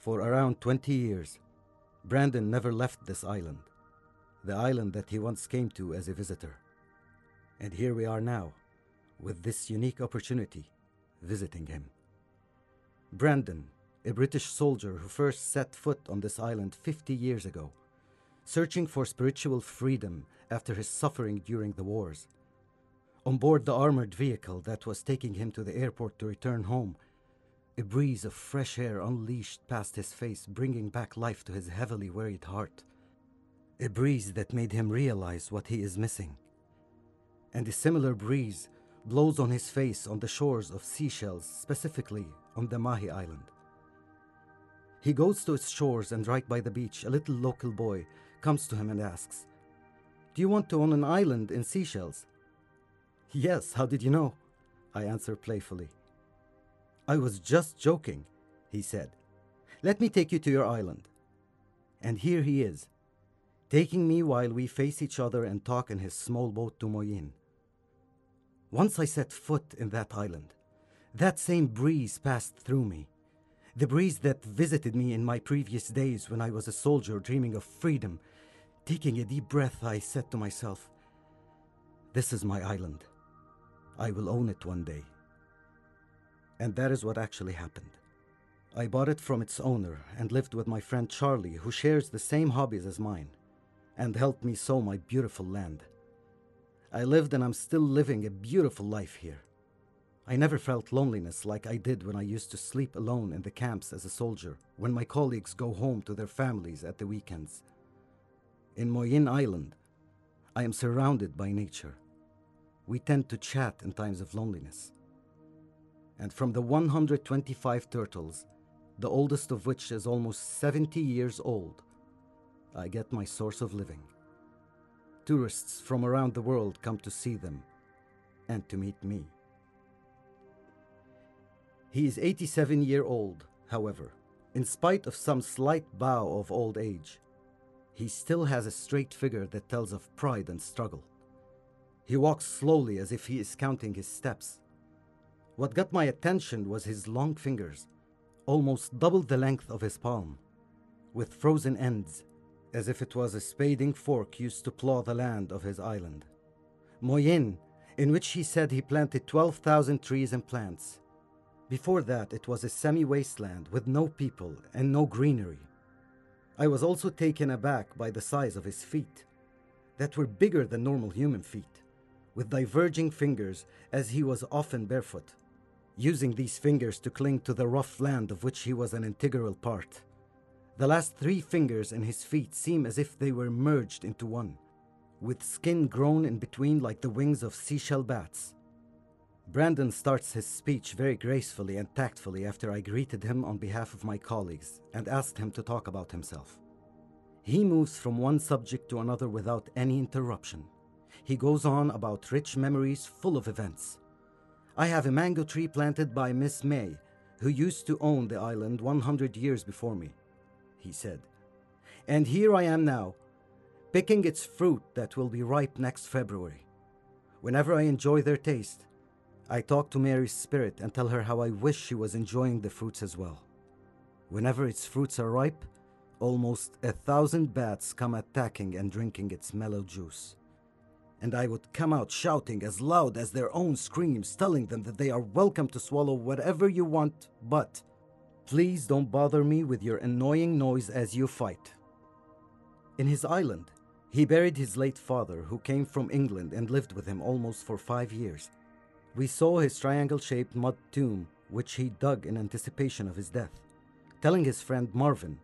For 0.00 0.20
around 0.20 0.62
20 0.62 0.94
years, 0.94 1.38
Brandon 2.06 2.50
never 2.50 2.72
left 2.72 3.04
this 3.04 3.22
island, 3.22 3.58
the 4.42 4.56
island 4.56 4.94
that 4.94 5.10
he 5.10 5.18
once 5.18 5.46
came 5.46 5.68
to 5.72 5.92
as 5.92 6.08
a 6.08 6.14
visitor. 6.14 6.56
And 7.60 7.74
here 7.74 7.92
we 7.92 8.06
are 8.06 8.22
now, 8.22 8.54
with 9.20 9.42
this 9.42 9.68
unique 9.68 10.00
opportunity, 10.00 10.64
visiting 11.20 11.66
him. 11.66 11.90
Brandon, 13.12 13.68
a 14.06 14.12
British 14.12 14.46
soldier 14.46 14.94
who 14.94 15.08
first 15.08 15.52
set 15.52 15.74
foot 15.74 16.00
on 16.08 16.20
this 16.20 16.38
island 16.38 16.74
50 16.82 17.12
years 17.12 17.44
ago, 17.44 17.70
searching 18.46 18.86
for 18.86 19.04
spiritual 19.04 19.60
freedom 19.60 20.24
after 20.50 20.72
his 20.72 20.88
suffering 20.88 21.42
during 21.44 21.72
the 21.72 21.84
wars. 21.84 22.26
On 23.26 23.36
board 23.36 23.66
the 23.66 23.74
armored 23.74 24.14
vehicle 24.14 24.62
that 24.62 24.86
was 24.86 25.02
taking 25.02 25.34
him 25.34 25.52
to 25.52 25.62
the 25.62 25.76
airport 25.76 26.18
to 26.20 26.26
return 26.26 26.64
home, 26.64 26.96
a 27.80 27.84
breeze 27.84 28.26
of 28.26 28.34
fresh 28.34 28.78
air 28.78 29.00
unleashed 29.00 29.66
past 29.66 29.96
his 29.96 30.12
face, 30.12 30.44
bringing 30.46 30.90
back 30.90 31.16
life 31.16 31.42
to 31.42 31.52
his 31.52 31.66
heavily 31.66 32.10
worried 32.10 32.44
heart. 32.44 32.82
A 33.80 33.88
breeze 33.88 34.34
that 34.34 34.52
made 34.52 34.70
him 34.70 34.90
realize 34.90 35.50
what 35.50 35.66
he 35.66 35.80
is 35.80 35.96
missing. 35.96 36.36
And 37.54 37.66
a 37.66 37.72
similar 37.72 38.14
breeze 38.14 38.68
blows 39.06 39.38
on 39.38 39.48
his 39.48 39.70
face 39.70 40.06
on 40.06 40.18
the 40.18 40.28
shores 40.28 40.70
of 40.70 40.84
Seychelles, 40.84 41.46
specifically 41.46 42.26
on 42.54 42.68
the 42.68 42.76
Mahé 42.76 43.10
Island. 43.10 43.46
He 45.00 45.14
goes 45.14 45.42
to 45.44 45.54
its 45.54 45.70
shores, 45.70 46.12
and 46.12 46.28
right 46.28 46.46
by 46.46 46.60
the 46.60 46.70
beach, 46.70 47.04
a 47.04 47.10
little 47.10 47.34
local 47.34 47.72
boy 47.72 48.06
comes 48.42 48.68
to 48.68 48.76
him 48.76 48.90
and 48.90 49.00
asks, 49.00 49.46
Do 50.34 50.42
you 50.42 50.50
want 50.50 50.68
to 50.68 50.82
own 50.82 50.92
an 50.92 51.04
island 51.04 51.50
in 51.50 51.64
Seychelles? 51.64 52.26
Yes, 53.32 53.72
how 53.72 53.86
did 53.86 54.02
you 54.02 54.10
know? 54.10 54.34
I 54.94 55.04
answer 55.04 55.34
playfully. 55.34 55.88
I 57.10 57.16
was 57.16 57.40
just 57.40 57.76
joking, 57.76 58.24
he 58.70 58.82
said. 58.82 59.10
Let 59.82 60.00
me 60.00 60.08
take 60.08 60.30
you 60.30 60.38
to 60.38 60.50
your 60.50 60.64
island. 60.64 61.08
And 62.00 62.16
here 62.16 62.42
he 62.42 62.62
is, 62.62 62.88
taking 63.68 64.06
me 64.06 64.22
while 64.22 64.50
we 64.50 64.68
face 64.68 65.02
each 65.02 65.18
other 65.18 65.42
and 65.42 65.64
talk 65.64 65.90
in 65.90 65.98
his 65.98 66.14
small 66.14 66.50
boat 66.52 66.78
to 66.78 66.86
Moyenne. 66.86 67.32
Once 68.70 69.00
I 69.00 69.06
set 69.06 69.32
foot 69.32 69.74
in 69.76 69.88
that 69.88 70.14
island, 70.14 70.54
that 71.12 71.40
same 71.40 71.66
breeze 71.66 72.16
passed 72.16 72.56
through 72.58 72.84
me. 72.84 73.08
The 73.74 73.88
breeze 73.88 74.20
that 74.20 74.44
visited 74.44 74.94
me 74.94 75.12
in 75.12 75.24
my 75.24 75.40
previous 75.40 75.88
days 75.88 76.30
when 76.30 76.40
I 76.40 76.50
was 76.50 76.68
a 76.68 76.82
soldier 76.86 77.18
dreaming 77.18 77.56
of 77.56 77.64
freedom. 77.64 78.20
Taking 78.86 79.18
a 79.18 79.24
deep 79.24 79.48
breath, 79.48 79.82
I 79.82 79.98
said 79.98 80.30
to 80.30 80.36
myself, 80.36 80.88
This 82.12 82.32
is 82.32 82.44
my 82.44 82.62
island. 82.62 83.02
I 83.98 84.12
will 84.12 84.28
own 84.28 84.48
it 84.48 84.64
one 84.64 84.84
day. 84.84 85.02
And 86.60 86.76
that 86.76 86.92
is 86.92 87.04
what 87.04 87.16
actually 87.16 87.54
happened. 87.54 87.90
I 88.76 88.86
bought 88.86 89.08
it 89.08 89.18
from 89.18 89.40
its 89.40 89.58
owner 89.58 90.04
and 90.18 90.30
lived 90.30 90.52
with 90.52 90.68
my 90.68 90.78
friend 90.78 91.08
Charlie, 91.08 91.54
who 91.54 91.70
shares 91.70 92.10
the 92.10 92.18
same 92.18 92.50
hobbies 92.50 92.84
as 92.84 93.00
mine, 93.00 93.30
and 93.96 94.14
helped 94.14 94.44
me 94.44 94.54
sow 94.54 94.82
my 94.82 94.98
beautiful 94.98 95.46
land. 95.46 95.82
I 96.92 97.04
lived 97.04 97.32
and 97.32 97.42
I'm 97.42 97.54
still 97.54 97.80
living 97.80 98.26
a 98.26 98.30
beautiful 98.30 98.84
life 98.84 99.16
here. 99.16 99.42
I 100.28 100.36
never 100.36 100.58
felt 100.58 100.92
loneliness 100.92 101.46
like 101.46 101.66
I 101.66 101.76
did 101.76 102.06
when 102.06 102.14
I 102.14 102.22
used 102.22 102.50
to 102.50 102.56
sleep 102.58 102.94
alone 102.94 103.32
in 103.32 103.40
the 103.40 103.50
camps 103.50 103.92
as 103.92 104.04
a 104.04 104.10
soldier, 104.10 104.58
when 104.76 104.92
my 104.92 105.04
colleagues 105.04 105.54
go 105.54 105.72
home 105.72 106.02
to 106.02 106.14
their 106.14 106.26
families 106.26 106.84
at 106.84 106.98
the 106.98 107.06
weekends. 107.06 107.62
In 108.76 108.90
Moyenne 108.90 109.28
Island, 109.28 109.74
I 110.54 110.64
am 110.64 110.74
surrounded 110.74 111.38
by 111.38 111.52
nature. 111.52 111.96
We 112.86 112.98
tend 112.98 113.30
to 113.30 113.38
chat 113.38 113.80
in 113.82 113.92
times 113.92 114.20
of 114.20 114.34
loneliness. 114.34 114.92
And 116.20 116.32
from 116.32 116.52
the 116.52 116.60
125 116.60 117.90
turtles, 117.90 118.46
the 118.98 119.08
oldest 119.08 119.50
of 119.50 119.64
which 119.64 119.90
is 119.90 120.06
almost 120.06 120.60
70 120.60 121.00
years 121.00 121.40
old, 121.42 121.82
I 122.76 122.88
get 122.88 123.10
my 123.10 123.24
source 123.24 123.62
of 123.62 123.72
living. 123.74 124.02
Tourists 125.24 125.80
from 125.80 126.04
around 126.04 126.34
the 126.34 126.42
world 126.42 126.82
come 126.82 126.98
to 126.98 127.10
see 127.10 127.36
them 127.36 127.62
and 128.48 128.68
to 128.68 128.76
meet 128.76 129.02
me. 129.02 129.24
He 131.90 132.06
is 132.06 132.18
87 132.18 132.82
year 132.82 133.02
old, 133.02 133.46
however. 133.68 134.12
In 134.54 134.64
spite 134.64 135.06
of 135.06 135.16
some 135.16 135.40
slight 135.40 135.86
bow 135.98 136.38
of 136.38 136.52
old 136.52 136.76
age, 136.76 137.18
he 137.94 138.08
still 138.08 138.44
has 138.44 138.66
a 138.66 138.70
straight 138.70 139.14
figure 139.14 139.46
that 139.46 139.68
tells 139.68 139.92
of 139.92 140.14
pride 140.16 140.48
and 140.48 140.60
struggle. 140.60 141.02
He 142.04 142.16
walks 142.16 142.44
slowly 142.44 142.98
as 142.98 143.10
if 143.10 143.26
he 143.26 143.38
is 143.38 143.54
counting 143.54 143.94
his 143.94 144.08
steps. 144.08 144.58
What 145.60 145.74
got 145.74 145.92
my 145.92 146.04
attention 146.04 146.70
was 146.70 146.84
his 146.84 147.06
long 147.06 147.34
fingers, 147.34 147.86
almost 148.46 148.98
double 148.98 149.20
the 149.20 149.36
length 149.36 149.70
of 149.70 149.82
his 149.82 149.98
palm, 149.98 150.38
with 151.12 151.34
frozen 151.34 151.76
ends, 151.76 152.24
as 152.72 152.88
if 152.88 153.02
it 153.02 153.14
was 153.14 153.34
a 153.34 153.42
spading 153.42 153.92
fork 153.92 154.40
used 154.40 154.64
to 154.64 154.70
plow 154.70 155.02
the 155.02 155.12
land 155.12 155.52
of 155.52 155.62
his 155.62 155.78
island. 155.78 156.24
Moyenne, 157.02 157.58
in 157.98 158.10
which 158.10 158.28
he 158.28 158.42
said 158.42 158.70
he 158.70 158.80
planted 158.80 159.26
12,000 159.26 160.00
trees 160.00 160.32
and 160.32 160.46
plants, 160.46 161.00
before 161.68 162.00
that, 162.04 162.32
it 162.32 162.48
was 162.48 162.64
a 162.64 162.70
semi 162.70 163.04
wasteland 163.04 163.68
with 163.70 163.86
no 163.86 164.08
people 164.08 164.56
and 164.72 164.90
no 164.90 165.04
greenery. 165.04 165.58
I 166.58 166.68
was 166.68 166.82
also 166.82 167.10
taken 167.10 167.50
aback 167.50 167.98
by 167.98 168.10
the 168.10 168.22
size 168.22 168.56
of 168.56 168.64
his 168.64 168.82
feet, 168.82 169.26
that 169.98 170.16
were 170.16 170.26
bigger 170.26 170.64
than 170.64 170.84
normal 170.84 171.10
human 171.10 171.42
feet, 171.42 171.82
with 172.34 172.48
diverging 172.48 173.10
fingers, 173.10 173.66
as 173.92 174.08
he 174.08 174.22
was 174.22 174.42
often 174.50 174.86
barefoot, 174.86 175.34
using 176.00 176.34
these 176.34 176.56
fingers 176.56 176.98
to 176.98 177.10
cling 177.10 177.38
to 177.40 177.52
the 177.52 177.68
rough 177.68 178.00
land 178.00 178.30
of 178.30 178.42
which 178.42 178.60
he 178.60 178.72
was 178.72 178.94
an 178.94 179.04
integral 179.04 179.54
part. 179.54 180.00
The 180.78 180.86
last 180.86 181.14
three 181.14 181.42
fingers 181.42 181.92
in 181.92 182.02
his 182.02 182.24
feet 182.24 182.54
seem 182.54 182.86
as 182.86 182.96
if 182.96 183.18
they 183.18 183.32
were 183.32 183.50
merged 183.50 184.06
into 184.06 184.24
one, 184.24 184.56
with 185.20 185.42
skin 185.42 185.88
grown 185.88 186.24
in 186.24 186.38
between 186.38 186.80
like 186.80 187.02
the 187.02 187.10
wings 187.10 187.42
of 187.42 187.54
Seychelles 187.54 188.06
bats. 188.06 188.54
Brandon 189.48 189.92
starts 189.92 190.32
his 190.32 190.46
speech 190.46 190.94
very 190.94 191.16
gracefully 191.16 191.76
and 191.76 191.94
tactfully 191.94 192.46
after 192.46 192.72
I 192.72 192.80
greeted 192.80 193.22
him 193.22 193.44
on 193.44 193.58
behalf 193.58 193.92
of 193.92 194.04
my 194.04 194.16
colleagues 194.16 194.80
and 194.94 195.06
asked 195.06 195.36
him 195.36 195.50
to 195.50 195.62
talk 195.62 195.86
about 195.86 196.12
himself. 196.12 196.58
He 197.42 197.62
moves 197.62 197.98
from 197.98 198.16
one 198.16 198.38
subject 198.38 198.88
to 198.88 199.00
another 199.00 199.28
without 199.28 199.68
any 199.76 199.98
interruption. 199.98 200.64
He 201.24 201.36
goes 201.36 201.66
on 201.66 201.90
about 201.90 202.32
rich 202.32 202.56
memories 202.56 203.04
full 203.04 203.36
of 203.36 203.48
events. 203.48 203.98
I 204.80 204.86
have 204.86 205.04
a 205.04 205.12
mango 205.12 205.44
tree 205.44 205.68
planted 205.68 206.14
by 206.14 206.32
Miss 206.32 206.64
May, 206.64 206.96
who 207.40 207.50
used 207.50 207.86
to 207.86 207.98
own 208.00 208.28
the 208.28 208.40
island 208.40 208.80
100 208.80 209.36
years 209.36 209.62
before 209.62 209.94
me, 209.94 210.08
he 210.78 210.90
said. 210.90 211.20
And 212.08 212.26
here 212.26 212.54
I 212.56 212.62
am 212.62 212.86
now, 212.86 213.14
picking 213.92 214.24
its 214.24 214.46
fruit 214.46 214.82
that 214.94 215.18
will 215.18 215.28
be 215.28 215.42
ripe 215.42 215.78
next 215.78 216.06
February. 216.06 216.64
Whenever 217.42 217.74
I 217.74 217.82
enjoy 217.82 218.22
their 218.22 218.38
taste, 218.38 218.86
I 219.50 219.60
talk 219.60 219.90
to 219.90 219.98
Mary's 219.98 220.32
spirit 220.32 220.80
and 220.80 220.94
tell 220.94 221.08
her 221.08 221.24
how 221.24 221.42
I 221.42 221.50
wish 221.50 221.78
she 221.78 221.94
was 221.94 222.14
enjoying 222.14 222.62
the 222.62 222.70
fruits 222.70 223.02
as 223.02 223.18
well. 223.18 223.42
Whenever 224.30 224.66
its 224.66 224.86
fruits 224.86 225.18
are 225.18 225.30
ripe, 225.30 225.62
almost 226.20 226.78
a 226.82 226.92
thousand 226.92 227.52
bats 227.52 227.92
come 227.92 228.14
attacking 228.14 228.76
and 228.76 228.90
drinking 228.90 229.30
its 229.30 229.52
mellow 229.52 229.82
juice. 229.82 230.36
And 231.22 231.34
I 231.34 231.46
would 231.46 231.72
come 231.72 231.92
out 231.92 232.10
shouting 232.10 232.62
as 232.62 232.80
loud 232.80 233.16
as 233.16 233.30
their 233.30 233.54
own 233.54 233.76
screams, 233.76 234.34
telling 234.34 234.66
them 234.66 234.82
that 234.84 234.96
they 234.96 235.10
are 235.10 235.20
welcome 235.20 235.68
to 235.68 235.80
swallow 235.80 236.14
whatever 236.14 236.68
you 236.68 236.84
want, 236.84 237.28
but 237.42 237.82
please 238.46 238.86
don't 238.86 239.10
bother 239.10 239.44
me 239.44 239.64
with 239.64 239.82
your 239.82 239.98
annoying 239.98 240.58
noise 240.58 240.88
as 240.88 241.14
you 241.14 241.26
fight. 241.26 241.74
In 242.98 243.06
his 243.06 243.24
island, 243.24 243.70
he 244.10 244.24
buried 244.24 244.56
his 244.56 244.76
late 244.76 244.98
father, 244.98 245.42
who 245.42 245.58
came 245.58 245.84
from 245.86 246.10
England 246.10 246.52
and 246.52 246.68
lived 246.68 246.92
with 246.92 247.06
him 247.06 247.22
almost 247.22 247.64
for 247.64 247.78
five 247.78 248.12
years. 248.12 248.50
We 249.14 249.26
saw 249.26 249.58
his 249.58 249.78
triangle 249.78 250.18
shaped 250.18 250.56
mud 250.56 250.76
tomb, 250.90 251.28
which 251.48 251.74
he 251.74 251.90
dug 251.90 252.26
in 252.26 252.36
anticipation 252.36 253.08
of 253.08 253.16
his 253.16 253.28
death, 253.28 253.52
telling 254.20 254.44
his 254.44 254.62
friend 254.62 254.88
Marvin, 254.92 255.38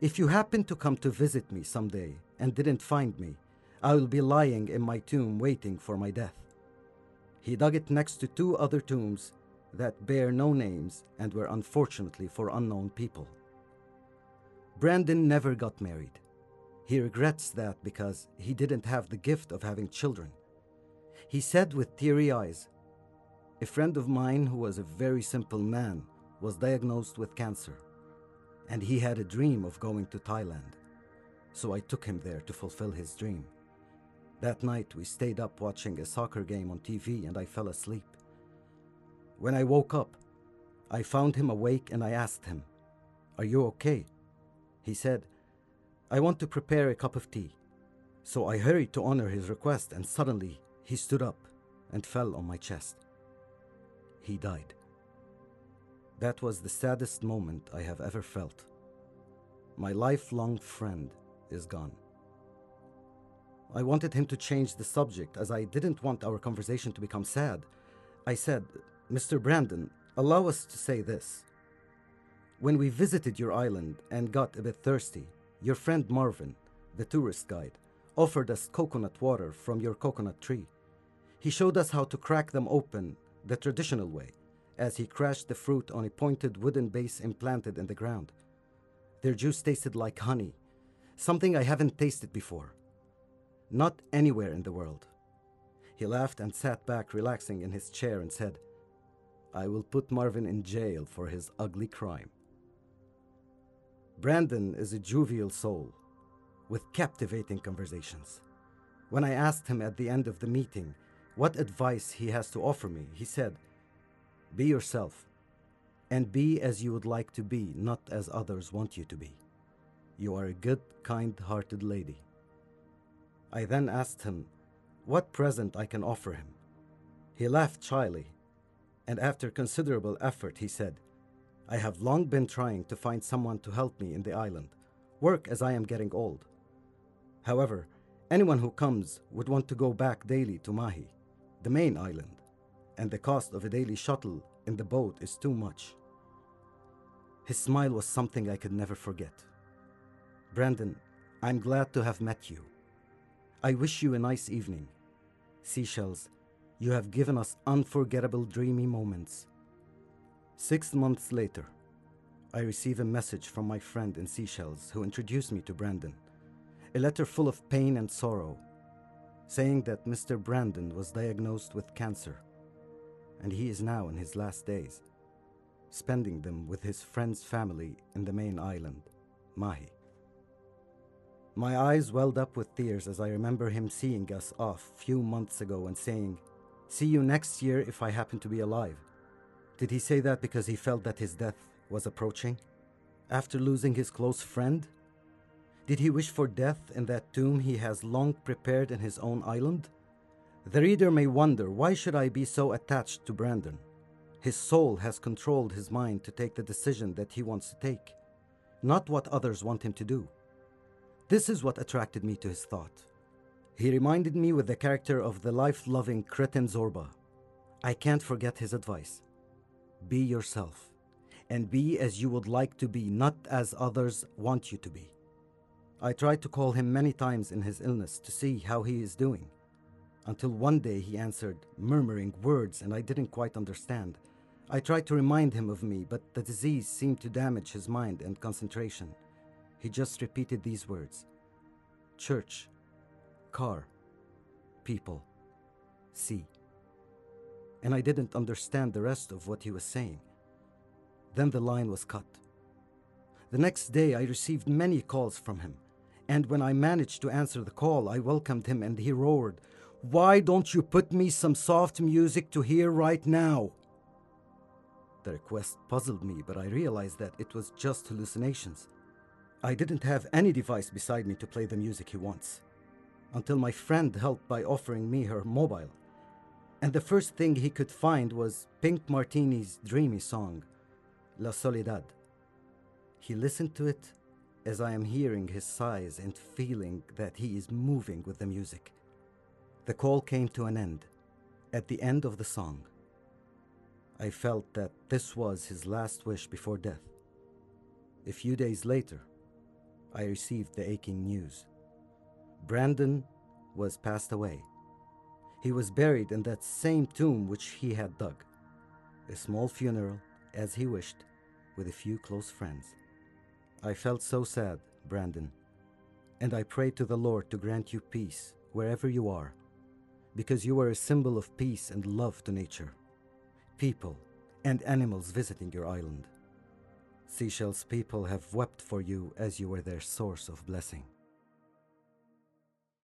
If 0.00 0.18
you 0.18 0.28
happen 0.28 0.64
to 0.64 0.76
come 0.76 0.96
to 0.98 1.10
visit 1.10 1.50
me 1.52 1.62
someday 1.62 2.16
and 2.38 2.54
didn't 2.54 2.82
find 2.82 3.18
me, 3.18 3.36
I 3.82 3.94
will 3.94 4.06
be 4.06 4.20
lying 4.20 4.68
in 4.68 4.82
my 4.82 4.98
tomb 4.98 5.38
waiting 5.38 5.78
for 5.78 5.96
my 5.96 6.10
death. 6.10 6.34
He 7.40 7.54
dug 7.54 7.74
it 7.74 7.90
next 7.90 8.16
to 8.16 8.26
two 8.26 8.56
other 8.56 8.80
tombs 8.80 9.32
that 9.72 10.06
bear 10.06 10.32
no 10.32 10.52
names 10.52 11.04
and 11.18 11.32
were 11.32 11.46
unfortunately 11.46 12.26
for 12.26 12.50
unknown 12.50 12.90
people. 12.90 13.28
Brandon 14.80 15.28
never 15.28 15.54
got 15.54 15.80
married. 15.80 16.18
He 16.86 17.00
regrets 17.00 17.50
that 17.50 17.76
because 17.84 18.28
he 18.38 18.54
didn't 18.54 18.86
have 18.86 19.08
the 19.08 19.16
gift 19.16 19.52
of 19.52 19.62
having 19.62 19.88
children. 19.88 20.30
He 21.28 21.40
said 21.40 21.74
with 21.74 21.96
teary 21.96 22.32
eyes, 22.32 22.68
a 23.60 23.66
friend 23.66 23.96
of 23.96 24.08
mine 24.08 24.46
who 24.46 24.56
was 24.56 24.78
a 24.78 24.84
very 24.84 25.22
simple 25.22 25.58
man 25.58 26.02
was 26.40 26.56
diagnosed 26.56 27.18
with 27.18 27.34
cancer, 27.34 27.74
and 28.68 28.82
he 28.82 28.98
had 28.98 29.18
a 29.18 29.24
dream 29.24 29.64
of 29.64 29.80
going 29.80 30.06
to 30.06 30.18
Thailand. 30.18 30.74
So 31.52 31.74
I 31.74 31.80
took 31.80 32.04
him 32.04 32.20
there 32.24 32.40
to 32.40 32.52
fulfill 32.52 32.92
his 32.92 33.14
dream. 33.14 33.44
That 34.40 34.62
night 34.62 34.94
we 34.94 35.04
stayed 35.04 35.40
up 35.40 35.60
watching 35.60 35.98
a 35.98 36.04
soccer 36.06 36.42
game 36.42 36.70
on 36.70 36.78
TV 36.78 37.26
and 37.26 37.36
I 37.36 37.44
fell 37.44 37.68
asleep. 37.68 38.04
When 39.38 39.54
I 39.54 39.64
woke 39.64 39.94
up, 39.94 40.16
I 40.90 41.02
found 41.02 41.34
him 41.36 41.50
awake 41.50 41.90
and 41.92 42.02
I 42.04 42.10
asked 42.10 42.46
him, 42.46 42.62
Are 43.36 43.44
you 43.44 43.66
okay? 43.66 44.06
He 44.82 44.94
said, 44.94 45.26
I 46.10 46.20
want 46.20 46.38
to 46.38 46.46
prepare 46.46 46.88
a 46.90 46.94
cup 46.94 47.16
of 47.16 47.30
tea. 47.30 47.54
So 48.22 48.46
I 48.46 48.58
hurried 48.58 48.92
to 48.92 49.04
honor 49.04 49.28
his 49.28 49.48
request, 49.48 49.92
and 49.92 50.06
suddenly 50.06 50.60
he 50.84 50.96
stood 50.96 51.22
up 51.22 51.36
and 51.92 52.04
fell 52.04 52.34
on 52.34 52.46
my 52.46 52.56
chest. 52.56 53.06
He 54.22 54.36
died. 54.36 54.74
That 56.20 56.42
was 56.42 56.60
the 56.60 56.68
saddest 56.68 57.22
moment 57.22 57.70
I 57.72 57.82
have 57.82 58.00
ever 58.00 58.22
felt. 58.22 58.64
My 59.76 59.92
lifelong 59.92 60.58
friend 60.58 61.10
is 61.50 61.66
gone. 61.66 61.92
I 63.74 63.82
wanted 63.82 64.14
him 64.14 64.26
to 64.26 64.36
change 64.36 64.74
the 64.74 64.84
subject 64.84 65.36
as 65.36 65.50
I 65.50 65.64
didn't 65.64 66.02
want 66.02 66.24
our 66.24 66.38
conversation 66.38 66.92
to 66.92 67.00
become 67.00 67.24
sad. 67.24 67.66
I 68.26 68.34
said, 68.34 68.64
Mr. 69.12 69.40
Brandon, 69.40 69.90
allow 70.16 70.48
us 70.48 70.64
to 70.64 70.78
say 70.78 71.00
this. 71.00 71.44
When 72.60 72.78
we 72.78 72.88
visited 72.88 73.38
your 73.38 73.52
island 73.52 73.96
and 74.10 74.32
got 74.32 74.56
a 74.56 74.62
bit 74.62 74.76
thirsty, 74.76 75.26
your 75.60 75.74
friend 75.74 76.08
Marvin, 76.08 76.56
the 76.96 77.04
tourist 77.04 77.46
guide, 77.46 77.78
offered 78.16 78.50
us 78.50 78.68
coconut 78.72 79.20
water 79.20 79.52
from 79.52 79.80
your 79.80 79.94
coconut 79.94 80.40
tree. 80.40 80.66
He 81.38 81.50
showed 81.50 81.76
us 81.76 81.90
how 81.90 82.04
to 82.04 82.16
crack 82.16 82.50
them 82.50 82.66
open 82.68 83.16
the 83.44 83.56
traditional 83.56 84.08
way, 84.08 84.30
as 84.76 84.96
he 84.96 85.06
crashed 85.06 85.48
the 85.48 85.54
fruit 85.54 85.90
on 85.90 86.04
a 86.04 86.10
pointed 86.10 86.62
wooden 86.62 86.88
base 86.88 87.20
implanted 87.20 87.78
in 87.78 87.86
the 87.86 87.94
ground. 87.94 88.32
Their 89.22 89.34
juice 89.34 89.62
tasted 89.62 89.94
like 89.94 90.18
honey, 90.18 90.54
something 91.16 91.56
I 91.56 91.62
haven't 91.62 91.98
tasted 91.98 92.32
before. 92.32 92.74
Not 93.70 94.00
anywhere 94.12 94.52
in 94.52 94.62
the 94.62 94.72
world. 94.72 95.06
He 95.96 96.06
laughed 96.06 96.40
and 96.40 96.54
sat 96.54 96.86
back, 96.86 97.12
relaxing 97.12 97.62
in 97.62 97.72
his 97.72 97.90
chair, 97.90 98.20
and 98.20 98.32
said, 98.32 98.58
I 99.54 99.66
will 99.66 99.82
put 99.82 100.10
Marvin 100.10 100.46
in 100.46 100.62
jail 100.62 101.04
for 101.04 101.26
his 101.26 101.50
ugly 101.58 101.86
crime. 101.86 102.30
Brandon 104.20 104.74
is 104.74 104.92
a 104.92 104.98
jovial 104.98 105.50
soul 105.50 105.92
with 106.68 106.92
captivating 106.92 107.58
conversations. 107.58 108.40
When 109.10 109.24
I 109.24 109.32
asked 109.32 109.68
him 109.68 109.80
at 109.80 109.96
the 109.96 110.08
end 110.08 110.28
of 110.28 110.38
the 110.38 110.46
meeting 110.46 110.94
what 111.34 111.56
advice 111.56 112.12
he 112.12 112.30
has 112.30 112.50
to 112.50 112.62
offer 112.62 112.88
me, 112.88 113.06
he 113.14 113.24
said, 113.24 113.56
Be 114.54 114.66
yourself 114.66 115.26
and 116.10 116.32
be 116.32 116.60
as 116.60 116.82
you 116.82 116.92
would 116.92 117.04
like 117.04 117.32
to 117.32 117.42
be, 117.42 117.72
not 117.74 118.00
as 118.10 118.30
others 118.32 118.72
want 118.72 118.96
you 118.96 119.04
to 119.04 119.16
be. 119.16 119.32
You 120.18 120.34
are 120.34 120.46
a 120.46 120.52
good, 120.52 120.80
kind 121.02 121.38
hearted 121.38 121.82
lady. 121.82 122.18
I 123.52 123.64
then 123.64 123.88
asked 123.88 124.22
him 124.22 124.46
what 125.06 125.32
present 125.32 125.76
I 125.76 125.86
can 125.86 126.04
offer 126.04 126.32
him. 126.32 126.48
He 127.34 127.48
laughed 127.48 127.82
shyly, 127.82 128.26
and 129.06 129.18
after 129.18 129.50
considerable 129.50 130.18
effort, 130.20 130.58
he 130.58 130.68
said, 130.68 131.00
I 131.68 131.76
have 131.76 132.02
long 132.02 132.24
been 132.26 132.46
trying 132.46 132.84
to 132.84 132.96
find 132.96 133.22
someone 133.22 133.58
to 133.60 133.70
help 133.70 134.00
me 134.00 134.12
in 134.12 134.22
the 134.22 134.32
island, 134.32 134.68
work 135.20 135.48
as 135.48 135.62
I 135.62 135.72
am 135.72 135.84
getting 135.84 136.12
old. 136.12 136.44
However, 137.42 137.86
anyone 138.30 138.58
who 138.58 138.70
comes 138.70 139.20
would 139.30 139.48
want 139.48 139.68
to 139.68 139.74
go 139.74 139.92
back 139.92 140.26
daily 140.26 140.58
to 140.58 140.72
Mahé, 140.72 141.06
the 141.62 141.70
main 141.70 141.96
island, 141.96 142.42
and 142.98 143.10
the 143.10 143.18
cost 143.18 143.54
of 143.54 143.64
a 143.64 143.68
daily 143.70 143.94
shuttle 143.96 144.42
in 144.66 144.76
the 144.76 144.84
boat 144.84 145.18
is 145.20 145.36
too 145.36 145.54
much. 145.54 145.94
His 147.46 147.58
smile 147.58 147.90
was 147.92 148.04
something 148.04 148.50
I 148.50 148.56
could 148.56 148.72
never 148.72 148.94
forget. 148.94 149.32
Brandon, 150.54 150.96
I'm 151.42 151.60
glad 151.60 151.92
to 151.94 152.04
have 152.04 152.20
met 152.20 152.50
you. 152.50 152.64
I 153.60 153.74
wish 153.74 154.04
you 154.04 154.14
a 154.14 154.18
nice 154.20 154.48
evening. 154.48 154.86
Seychelles, 155.64 156.28
you 156.78 156.92
have 156.92 157.10
given 157.10 157.36
us 157.36 157.56
unforgettable 157.66 158.44
dreamy 158.44 158.86
moments. 158.86 159.48
Six 160.56 160.94
months 160.94 161.32
later, 161.32 161.66
I 162.54 162.60
receive 162.60 163.00
a 163.00 163.04
message 163.04 163.48
from 163.48 163.66
my 163.66 163.80
friend 163.80 164.16
in 164.16 164.28
Seychelles 164.28 164.90
who 164.92 165.02
introduced 165.02 165.50
me 165.50 165.60
to 165.62 165.74
Brandon. 165.74 166.14
A 166.94 167.00
letter 167.00 167.26
full 167.26 167.48
of 167.48 167.68
pain 167.68 167.96
and 167.96 168.08
sorrow, 168.08 168.56
saying 169.48 169.82
that 169.82 170.06
Mr. 170.06 170.38
Brandon 170.38 170.94
was 170.94 171.10
diagnosed 171.10 171.74
with 171.74 171.94
cancer 171.96 172.36
and 173.42 173.52
he 173.52 173.68
is 173.68 173.82
now 173.82 174.08
in 174.08 174.16
his 174.16 174.36
last 174.36 174.66
days, 174.66 175.00
spending 175.90 176.40
them 176.42 176.68
with 176.68 176.82
his 176.82 177.02
friend's 177.02 177.42
family 177.42 177.96
in 178.14 178.24
the 178.24 178.32
main 178.32 178.60
island, 178.60 179.02
Mahé. 179.58 179.88
My 181.58 181.76
eyes 181.76 182.12
welled 182.12 182.38
up 182.38 182.56
with 182.56 182.72
tears 182.76 183.08
as 183.08 183.18
I 183.18 183.30
remember 183.30 183.68
him 183.68 183.90
seeing 183.90 184.32
us 184.32 184.54
off 184.60 184.92
a 184.94 184.98
few 185.00 185.20
months 185.20 185.60
ago 185.60 185.88
and 185.88 185.98
saying, 185.98 186.38
See 186.86 187.06
you 187.06 187.20
next 187.20 187.60
year 187.62 187.80
if 187.80 188.00
I 188.00 188.10
happen 188.10 188.38
to 188.38 188.48
be 188.48 188.60
alive. 188.60 188.96
Did 189.76 189.90
he 189.90 189.98
say 189.98 190.20
that 190.20 190.40
because 190.40 190.66
he 190.66 190.76
felt 190.76 191.02
that 191.02 191.18
his 191.18 191.34
death 191.34 191.56
was 191.90 192.06
approaching? 192.06 192.58
After 193.28 193.58
losing 193.58 193.96
his 193.96 194.08
close 194.08 194.40
friend? 194.40 194.86
Did 195.88 195.98
he 195.98 196.10
wish 196.10 196.30
for 196.30 196.46
death 196.46 196.92
in 196.94 197.06
that 197.06 197.32
tomb 197.32 197.58
he 197.58 197.76
has 197.78 198.04
long 198.04 198.34
prepared 198.34 198.92
in 198.92 199.00
his 199.00 199.18
own 199.18 199.42
island? 199.44 199.88
The 200.64 200.80
reader 200.80 201.10
may 201.10 201.26
wonder 201.26 201.72
why 201.72 201.92
should 201.94 202.14
I 202.14 202.28
be 202.28 202.44
so 202.44 202.70
attached 202.70 203.26
to 203.26 203.32
Brandon? 203.32 203.80
His 204.40 204.54
soul 204.54 204.94
has 204.98 205.18
controlled 205.18 205.72
his 205.72 205.90
mind 205.90 206.22
to 206.22 206.30
take 206.30 206.54
the 206.54 206.62
decision 206.62 207.14
that 207.14 207.32
he 207.32 207.42
wants 207.42 207.70
to 207.70 207.80
take, 207.80 208.14
not 208.80 209.10
what 209.10 209.26
others 209.26 209.64
want 209.64 209.82
him 209.82 209.92
to 209.94 210.04
do. 210.04 210.28
This 211.28 211.50
is 211.50 211.62
what 211.62 211.76
attracted 211.76 212.24
me 212.24 212.36
to 212.36 212.48
his 212.48 212.64
thought. 212.64 213.04
He 213.76 213.90
reminded 213.90 214.34
me 214.34 214.54
with 214.54 214.66
the 214.66 214.74
character 214.74 215.20
of 215.20 215.42
the 215.42 215.52
life 215.52 215.86
loving 215.86 216.22
Cretan 216.22 216.68
Zorba. 216.68 217.08
I 217.84 217.92
can't 217.92 218.22
forget 218.22 218.58
his 218.58 218.72
advice. 218.72 219.20
Be 220.08 220.20
yourself, 220.20 220.90
and 221.50 221.70
be 221.70 221.98
as 221.98 222.22
you 222.22 222.30
would 222.30 222.48
like 222.48 222.78
to 222.78 222.88
be, 222.88 223.10
not 223.10 223.34
as 223.50 223.74
others 223.78 224.24
want 224.38 224.72
you 224.72 224.78
to 224.78 224.88
be. 224.88 225.10
I 226.00 226.14
tried 226.14 226.40
to 226.42 226.48
call 226.48 226.72
him 226.72 226.92
many 226.92 227.12
times 227.12 227.52
in 227.52 227.60
his 227.60 227.82
illness 227.82 228.18
to 228.20 228.32
see 228.32 228.58
how 228.58 228.82
he 228.82 229.02
is 229.02 229.14
doing, 229.14 229.50
until 230.24 230.50
one 230.50 230.78
day 230.78 230.98
he 230.98 231.18
answered, 231.18 231.58
murmuring 231.76 232.32
words, 232.42 232.80
and 232.80 232.94
I 232.94 233.02
didn't 233.02 233.32
quite 233.32 233.56
understand. 233.56 234.16
I 234.70 234.80
tried 234.80 235.06
to 235.06 235.14
remind 235.14 235.52
him 235.52 235.68
of 235.68 235.82
me, 235.82 236.06
but 236.08 236.22
the 236.32 236.42
disease 236.42 236.88
seemed 236.88 237.20
to 237.20 237.28
damage 237.28 237.72
his 237.72 237.86
mind 237.86 238.22
and 238.22 238.40
concentration. 238.40 239.14
He 239.78 239.88
just 239.88 240.20
repeated 240.20 240.62
these 240.62 240.88
words 240.88 241.26
church, 242.16 242.68
car, 243.52 243.86
people, 244.84 245.22
sea. 246.12 246.46
And 247.82 247.94
I 247.94 248.00
didn't 248.00 248.34
understand 248.34 248.92
the 248.92 249.02
rest 249.02 249.30
of 249.30 249.46
what 249.46 249.62
he 249.62 249.70
was 249.70 249.84
saying. 249.84 250.20
Then 251.34 251.50
the 251.50 251.60
line 251.60 251.90
was 251.90 252.04
cut. 252.04 252.26
The 253.50 253.58
next 253.58 253.90
day, 253.90 254.14
I 254.14 254.22
received 254.22 254.68
many 254.68 255.00
calls 255.00 255.38
from 255.38 255.60
him, 255.60 255.76
and 256.28 256.46
when 256.46 256.60
I 256.60 256.72
managed 256.72 257.22
to 257.22 257.30
answer 257.30 257.62
the 257.62 257.70
call, 257.70 258.08
I 258.08 258.18
welcomed 258.18 258.66
him 258.66 258.82
and 258.82 258.98
he 258.98 259.12
roared, 259.12 259.60
Why 260.02 260.40
don't 260.40 260.74
you 260.74 260.82
put 260.82 261.12
me 261.12 261.30
some 261.30 261.54
soft 261.54 262.00
music 262.00 262.50
to 262.50 262.62
hear 262.62 262.90
right 262.90 263.24
now? 263.24 263.70
The 265.22 265.32
request 265.32 265.78
puzzled 265.88 266.22
me, 266.24 266.42
but 266.46 266.58
I 266.58 266.66
realized 266.66 267.18
that 267.20 267.34
it 267.38 267.54
was 267.54 267.72
just 267.76 268.08
hallucinations. 268.08 268.88
I 269.62 269.74
didn't 269.74 270.04
have 270.04 270.26
any 270.32 270.52
device 270.52 270.88
beside 270.88 271.26
me 271.26 271.34
to 271.36 271.46
play 271.46 271.66
the 271.66 271.76
music 271.76 272.10
he 272.10 272.16
wants, 272.16 272.60
until 273.34 273.56
my 273.56 273.72
friend 273.72 274.14
helped 274.14 274.46
by 274.46 274.62
offering 274.62 275.10
me 275.10 275.24
her 275.24 275.42
mobile. 275.42 275.90
And 276.80 276.92
the 276.92 277.00
first 277.00 277.34
thing 277.34 277.56
he 277.56 277.70
could 277.70 277.90
find 277.90 278.32
was 278.32 278.68
Pink 278.80 279.10
Martini's 279.10 279.80
dreamy 279.84 280.20
song, 280.20 280.62
La 281.40 281.50
Soledad. 281.50 282.04
He 283.18 283.34
listened 283.34 283.74
to 283.74 283.88
it 283.88 284.12
as 284.64 284.80
I 284.80 284.92
am 284.92 285.04
hearing 285.04 285.48
his 285.48 285.64
sighs 285.64 286.20
and 286.20 286.36
feeling 286.36 287.02
that 287.16 287.36
he 287.36 287.56
is 287.56 287.70
moving 287.70 288.22
with 288.24 288.38
the 288.38 288.46
music. 288.46 288.92
The 289.86 289.94
call 289.94 290.20
came 290.20 290.48
to 290.50 290.66
an 290.66 290.76
end. 290.76 291.06
At 291.72 291.88
the 291.88 292.00
end 292.00 292.24
of 292.24 292.36
the 292.36 292.44
song, 292.44 292.84
I 294.20 294.30
felt 294.30 294.72
that 294.74 294.92
this 295.08 295.34
was 295.34 295.66
his 295.66 295.84
last 295.84 296.26
wish 296.26 296.46
before 296.46 296.78
death. 296.78 297.02
A 298.26 298.32
few 298.32 298.54
days 298.54 298.84
later, 298.84 299.20
I 300.14 300.24
received 300.24 300.74
the 300.74 300.88
aching 300.88 301.22
news. 301.22 301.66
Brandon 302.66 303.24
was 303.74 303.96
passed 303.96 304.32
away. 304.32 304.62
He 305.62 305.72
was 305.72 305.90
buried 305.90 306.32
in 306.32 306.42
that 306.44 306.64
same 306.64 307.06
tomb 307.06 307.48
which 307.48 307.70
he 307.70 307.94
had 307.94 308.18
dug. 308.18 308.44
A 309.28 309.36
small 309.36 309.68
funeral, 309.68 310.18
as 310.54 310.74
he 310.74 310.86
wished, 310.86 311.24
with 311.76 311.88
a 311.88 311.92
few 311.92 312.18
close 312.18 312.50
friends. 312.50 312.94
I 313.82 313.94
felt 313.94 314.22
so 314.22 314.44
sad, 314.44 314.80
Brandon, 315.08 315.52
and 316.40 316.54
I 316.54 316.62
pray 316.62 316.90
to 316.92 317.04
the 317.04 317.16
Lord 317.16 317.50
to 317.50 317.56
grant 317.56 317.92
you 317.92 318.00
peace 318.00 318.54
wherever 318.72 319.08
you 319.08 319.28
are, 319.28 319.52
because 320.34 320.64
you 320.64 320.80
are 320.80 320.88
a 320.88 320.94
symbol 320.94 321.36
of 321.36 321.56
peace 321.56 321.90
and 321.90 322.06
love 322.06 322.42
to 322.44 322.52
nature, 322.52 322.94
people, 323.76 324.16
and 324.64 324.82
animals 324.82 325.30
visiting 325.30 325.72
your 325.72 325.86
island. 325.86 326.26
Seychelles 327.30 327.84
people 327.84 328.24
have 328.24 328.52
wept 328.54 328.80
for 328.80 329.00
you 329.00 329.32
as 329.36 329.60
you 329.60 329.68
were 329.68 329.82
their 329.82 330.00
source 330.00 330.48
of 330.48 330.64
blessing. 330.66 331.04